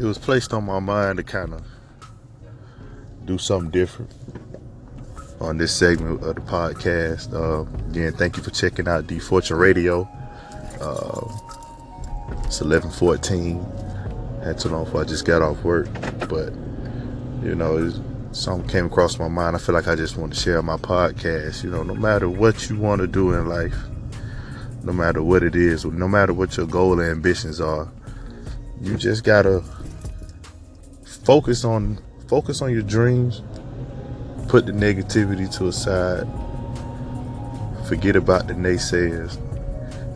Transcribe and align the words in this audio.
it 0.00 0.04
was 0.04 0.16
placed 0.16 0.54
on 0.54 0.64
my 0.64 0.78
mind 0.78 1.18
to 1.18 1.22
kind 1.22 1.52
of 1.52 1.62
do 3.26 3.36
something 3.36 3.70
different 3.70 4.10
on 5.42 5.58
this 5.58 5.76
segment 5.76 6.22
of 6.24 6.34
the 6.36 6.40
podcast. 6.40 7.34
Uh, 7.34 7.68
again, 7.90 8.14
thank 8.14 8.38
you 8.38 8.42
for 8.42 8.50
checking 8.50 8.88
out 8.88 9.06
D 9.06 9.18
Fortune 9.18 9.58
Radio. 9.58 10.08
Uh, 10.80 11.28
it's 12.44 12.60
11:14. 12.60 14.42
Had 14.42 14.58
to 14.60 14.70
know 14.70 14.86
if 14.86 14.94
I 14.94 15.04
just 15.04 15.26
got 15.26 15.42
off 15.42 15.62
work, 15.64 15.92
but 16.30 16.54
you 17.44 17.54
know, 17.54 17.92
something 18.32 18.66
came 18.70 18.86
across 18.86 19.18
my 19.18 19.28
mind. 19.28 19.54
I 19.54 19.58
feel 19.58 19.74
like 19.74 19.86
I 19.86 19.96
just 19.96 20.16
want 20.16 20.32
to 20.32 20.40
share 20.40 20.62
my 20.62 20.78
podcast. 20.78 21.62
You 21.62 21.68
know, 21.68 21.82
no 21.82 21.94
matter 21.94 22.26
what 22.26 22.70
you 22.70 22.78
want 22.78 23.02
to 23.02 23.06
do 23.06 23.34
in 23.34 23.46
life, 23.50 23.76
no 24.82 24.94
matter 24.94 25.22
what 25.22 25.42
it 25.42 25.54
is, 25.54 25.84
no 25.84 26.08
matter 26.08 26.32
what 26.32 26.56
your 26.56 26.66
goal 26.66 26.98
and 27.00 27.10
ambitions 27.10 27.60
are, 27.60 27.92
you 28.80 28.96
just 28.96 29.24
gotta 29.24 29.62
focus 31.30 31.64
on 31.64 31.96
focus 32.26 32.60
on 32.60 32.72
your 32.72 32.82
dreams. 32.82 33.42
Put 34.48 34.66
the 34.66 34.72
negativity 34.72 35.48
to 35.58 35.68
a 35.68 35.72
side. 35.72 36.26
Forget 37.86 38.16
about 38.16 38.48
the 38.48 38.54
naysayers. 38.54 39.36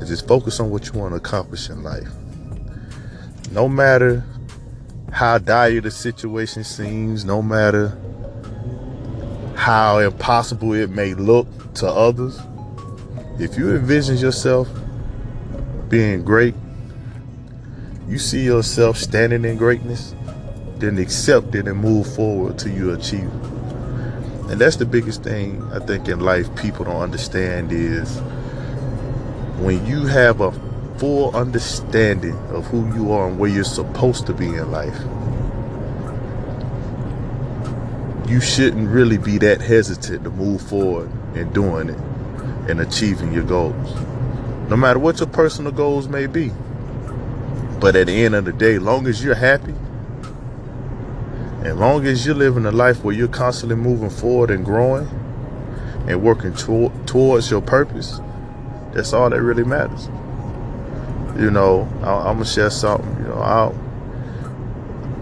And 0.00 0.08
just 0.08 0.26
focus 0.26 0.58
on 0.58 0.70
what 0.70 0.86
you 0.86 0.98
want 0.98 1.12
to 1.12 1.18
accomplish 1.18 1.70
in 1.70 1.84
life. 1.84 2.08
No 3.52 3.68
matter 3.68 4.24
how 5.12 5.38
dire 5.38 5.80
the 5.80 5.92
situation 5.92 6.64
seems, 6.64 7.24
no 7.24 7.40
matter 7.40 7.96
how 9.54 10.00
impossible 10.00 10.72
it 10.72 10.90
may 10.90 11.14
look 11.14 11.46
to 11.74 11.86
others, 11.86 12.40
if 13.38 13.56
you 13.56 13.76
envision 13.76 14.16
yourself 14.16 14.68
being 15.88 16.24
great, 16.24 16.56
you 18.08 18.18
see 18.18 18.42
yourself 18.42 18.96
standing 18.96 19.44
in 19.44 19.56
greatness, 19.56 20.12
then 20.84 20.98
accept 20.98 21.54
it 21.54 21.66
and 21.66 21.78
move 21.78 22.12
forward 22.14 22.58
till 22.58 22.72
you 22.72 22.92
achieve 22.92 23.24
it. 23.24 24.50
And 24.50 24.60
that's 24.60 24.76
the 24.76 24.84
biggest 24.84 25.22
thing 25.22 25.62
I 25.72 25.78
think 25.78 26.06
in 26.08 26.20
life 26.20 26.54
people 26.56 26.84
don't 26.84 27.00
understand 27.00 27.72
is 27.72 28.18
when 29.58 29.84
you 29.86 30.04
have 30.04 30.40
a 30.40 30.52
full 30.98 31.34
understanding 31.34 32.36
of 32.50 32.66
who 32.66 32.86
you 32.94 33.12
are 33.12 33.28
and 33.28 33.38
where 33.38 33.50
you're 33.50 33.64
supposed 33.64 34.26
to 34.26 34.34
be 34.34 34.46
in 34.46 34.70
life, 34.70 34.98
you 38.28 38.40
shouldn't 38.40 38.88
really 38.88 39.18
be 39.18 39.38
that 39.38 39.60
hesitant 39.60 40.24
to 40.24 40.30
move 40.30 40.60
forward 40.62 41.10
and 41.34 41.52
doing 41.54 41.88
it 41.88 41.98
and 42.68 42.80
achieving 42.80 43.32
your 43.32 43.44
goals. 43.44 43.94
No 44.68 44.76
matter 44.76 44.98
what 44.98 45.18
your 45.18 45.28
personal 45.28 45.72
goals 45.72 46.08
may 46.08 46.26
be. 46.26 46.50
But 47.80 47.96
at 47.96 48.06
the 48.06 48.24
end 48.24 48.34
of 48.34 48.44
the 48.44 48.52
day, 48.52 48.78
long 48.78 49.06
as 49.06 49.22
you're 49.22 49.34
happy, 49.34 49.74
and 51.64 51.80
long 51.80 52.06
as 52.06 52.26
you're 52.26 52.34
living 52.34 52.66
a 52.66 52.70
life 52.70 53.02
where 53.02 53.14
you're 53.14 53.26
constantly 53.26 53.74
moving 53.74 54.10
forward 54.10 54.50
and 54.50 54.64
growing 54.64 55.08
and 56.06 56.22
working 56.22 56.52
to- 56.52 56.92
towards 57.06 57.50
your 57.50 57.62
purpose, 57.62 58.20
that's 58.92 59.14
all 59.14 59.30
that 59.30 59.40
really 59.40 59.64
matters. 59.64 60.10
You 61.38 61.50
know, 61.50 61.88
I- 62.02 62.28
am 62.28 62.36
gonna 62.36 62.44
share 62.44 62.68
something. 62.68 63.16
You 63.18 63.28
know, 63.28 63.40
I'll, 63.40 63.74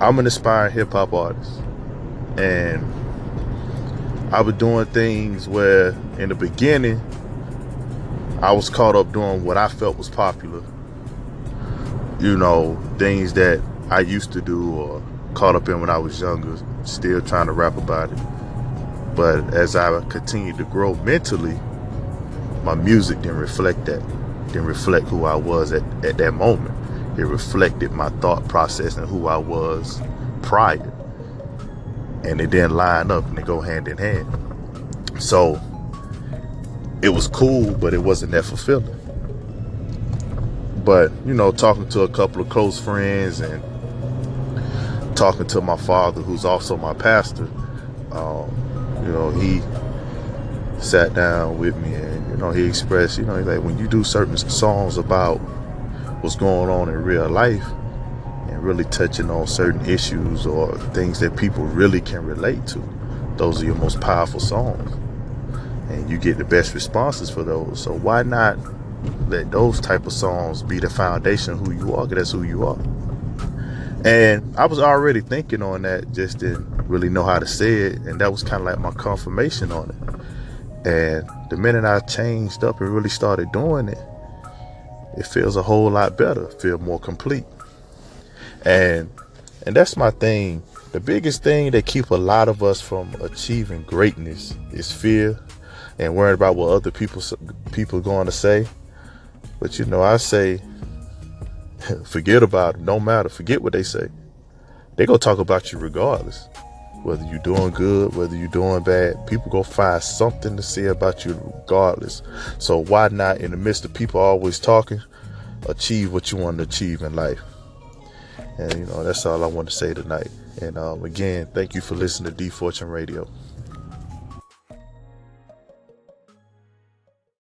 I'm 0.01 0.19
an 0.19 0.27
aspiring 0.27 0.73
hip 0.73 0.93
hop 0.93 1.13
artist, 1.13 1.63
and 2.37 2.85
I 4.33 4.41
was 4.41 4.55
doing 4.57 4.87
things 4.87 5.49
where 5.49 5.95
in 6.19 6.29
the 6.29 6.35
beginning 6.35 7.01
I 8.43 8.51
was 8.51 8.69
caught 8.69 8.97
up 8.97 9.13
doing 9.13 9.45
what 9.45 9.57
I 9.57 9.69
felt 9.69 9.97
was 9.97 10.09
popular. 10.09 10.63
You 12.19 12.37
know, 12.37 12.77
things 12.99 13.35
that 13.35 13.61
I 13.91 14.01
used 14.01 14.33
to 14.33 14.41
do 14.41 14.73
or 14.75 15.03
caught 15.35 15.57
up 15.57 15.69
in 15.69 15.81
when 15.81 15.91
I 15.91 15.99
was 15.99 16.21
younger, 16.21 16.57
still 16.85 17.21
trying 17.21 17.47
to 17.47 17.53
rap 17.53 17.77
about 17.77 18.13
it. 18.13 18.19
But 19.15 19.55
as 19.55 19.77
I 19.77 20.01
continued 20.09 20.59
to 20.59 20.65
grow 20.65 20.95
mentally, 20.97 21.59
my 22.65 22.75
music 22.75 23.21
didn't 23.23 23.39
reflect 23.39 23.85
that. 23.87 24.01
Didn't 24.49 24.67
reflect 24.67 25.09
who 25.09 25.25
I 25.25 25.35
was 25.35 25.73
at, 25.73 25.83
at 26.05 26.19
that 26.19 26.33
moment. 26.33 26.75
It 27.19 27.25
reflected 27.25 27.93
my 27.93 28.09
thought 28.21 28.47
process 28.49 28.97
and 28.97 29.07
who 29.09 29.27
I 29.27 29.37
was 29.37 30.01
prior 30.43 30.93
and 32.25 32.41
it 32.41 32.51
didn't 32.51 32.73
line 32.73 33.11
up 33.11 33.27
and 33.27 33.37
they 33.37 33.43
go 33.43 33.61
hand 33.61 33.89
in 33.89 33.99
hand. 33.99 34.27
So 35.19 35.61
it 37.03 37.09
was 37.09 37.29
cool, 37.29 37.75
but 37.75 37.95
it 37.95 37.99
wasn't 37.99 38.33
that 38.33 38.45
fulfilling. 38.45 38.99
But, 40.85 41.13
you 41.27 41.35
know, 41.35 41.53
talking 41.53 41.89
to 41.91 42.03
a 42.03 42.09
couple 42.09 42.43
of 42.43 42.49
close 42.49 42.79
friends 42.79 43.41
and 43.41 43.63
talking 45.23 45.47
to 45.47 45.61
my 45.61 45.77
father, 45.77 46.21
who's 46.21 46.45
also 46.45 46.77
my 46.77 46.93
pastor, 46.93 47.49
um, 48.11 48.51
you 49.07 49.13
know, 49.13 49.31
he 49.31 49.61
sat 50.83 51.15
down 51.15 51.59
with 51.59 51.77
me 51.77 51.95
and, 51.95 52.29
you 52.29 52.37
know, 52.39 52.51
he 52.51 52.67
expressed, 52.67 53.19
you 53.19 53.25
know, 53.25 53.39
like 53.39 53.63
when 53.63 53.79
you 53.79 53.87
do 53.87 54.03
certain 54.03 54.37
songs 54.37 54.99
about 54.99 55.37
what's 56.23 56.35
going 56.35 56.69
on 56.69 56.89
in 56.89 57.05
real 57.05 57.29
life, 57.29 57.65
and 58.49 58.65
really 58.65 58.83
touching 58.87 59.31
on 59.31 59.47
certain 59.47 59.87
issues 59.89 60.45
or 60.45 60.77
things 60.93 61.21
that 61.21 61.37
people 61.37 61.63
really 61.67 62.01
can 62.01 62.27
relate 62.27 62.67
to, 62.67 62.83
those 63.37 63.63
are 63.63 63.67
your 63.67 63.77
most 63.77 64.01
powerful 64.01 64.41
songs. 64.41 64.93
And 65.89 66.11
you 66.11 66.19
get 66.19 66.37
the 66.37 66.45
best 66.45 66.75
responses 66.75 67.31
for 67.31 67.45
those. 67.45 67.81
So 67.81 67.93
why 67.93 68.25
not 68.25 68.59
let 69.29 69.53
those 69.53 69.79
type 69.79 70.05
of 70.05 70.13
songs 70.13 70.65
be 70.65 70.81
the 70.81 70.91
foundation 70.91 71.53
of 71.53 71.61
who 71.61 71.71
you 71.71 71.95
are? 71.95 72.09
Because 72.09 72.25
that's 72.25 72.33
who 72.33 72.43
you 72.43 72.67
are. 72.67 73.12
And 74.05 74.57
I 74.57 74.67
was 74.67 74.81
already 74.81 75.21
thinking 75.21 75.63
on 75.63 75.83
that, 75.83 76.13
just 76.13 76.39
didn't 76.39 76.67
really 76.89 77.09
know 77.09 77.23
how 77.25 77.39
to 77.39 77.47
say 77.47 77.73
it. 77.73 77.99
And 78.01 78.21
that 78.21 78.33
was 78.33 78.43
kind 78.43 78.61
of 78.61 78.67
like 78.67 78.79
my 78.79 78.91
confirmation 78.91 79.71
on 79.71 79.91
it. 79.91 80.87
And 80.87 81.31
the 81.51 81.57
minute 81.57 81.85
I 81.85 82.01
changed 82.01 82.65
up 82.65 82.81
and 82.81 82.93
really 82.93 83.09
started 83.09 83.53
doing 83.53 83.89
it, 83.89 83.99
it 85.17 85.27
feels 85.27 85.57
a 85.57 85.63
whole 85.63 85.91
lot 85.91 86.19
better, 86.19 86.49
feel 86.49 86.79
more 86.79 86.99
complete. 86.99 87.45
And 88.65 89.11
and 89.65 89.77
that's 89.77 89.97
my 89.97 90.11
thing. 90.11 90.63
The 90.91 91.01
biggest 91.01 91.45
thing 91.45 91.71
that 91.71 91.87
keep 91.87 92.11
a 92.11 92.17
lot 92.17 92.49
of 92.49 92.63
us 92.63 92.81
from 92.81 93.15
achieving 93.21 93.83
greatness 93.85 94.55
is 94.73 94.91
fear 94.91 95.39
and 95.99 96.17
worrying 96.17 96.35
about 96.35 96.57
what 96.57 96.71
other 96.71 96.91
people 96.91 97.23
people 97.71 98.01
going 98.01 98.27
to 98.27 98.33
say. 98.33 98.67
But 99.61 99.79
you 99.79 99.85
know, 99.85 100.03
I 100.03 100.17
say 100.17 100.61
forget 102.05 102.43
about 102.43 102.77
it. 102.77 102.81
No 102.81 103.01
matter. 103.01 103.29
Forget 103.29 103.63
what 103.63 103.73
they 103.73 103.83
say. 103.83 104.09
They 104.97 105.07
gonna 105.07 105.19
talk 105.19 105.39
about 105.39 105.73
you 105.73 105.79
regardless. 105.79 106.49
Whether 107.03 107.25
you're 107.25 107.41
doing 107.41 107.71
good, 107.71 108.15
whether 108.15 108.37
you're 108.37 108.49
doing 108.49 108.83
bad, 108.85 109.27
people 109.27 109.51
gonna 109.51 109.65
find 109.65 110.03
something 110.03 110.57
to 110.57 110.63
say 110.63 110.85
about 110.87 111.25
you 111.25 111.33
regardless. 111.63 112.23
So 112.59 112.79
why 112.79 113.09
not, 113.09 113.39
in 113.39 113.51
the 113.51 113.57
midst 113.57 113.85
of 113.85 113.93
people 113.93 114.21
always 114.21 114.61
talking, 114.61 115.01
achieve 115.69 116.13
what 116.13 116.31
you 116.31 116.39
want 116.39 116.59
to 116.59 116.65
achieve 116.65 117.03
in 117.03 117.15
life? 117.15 117.41
And 118.59 118.73
you 118.75 118.87
know, 118.87 119.03
that's 119.03 119.27
all 119.27 119.43
I 119.43 119.47
want 119.47 119.69
to 119.69 119.75
say 119.75 119.95
tonight. 119.95 120.29
And 120.61 120.77
um, 120.79 121.05
again, 121.05 121.49
thank 121.55 121.75
you 121.75 121.81
for 121.81 121.95
listening 121.95 122.31
to 122.31 122.37
D 122.37 122.51
Fortune 122.51 122.89
Radio. 122.89 123.29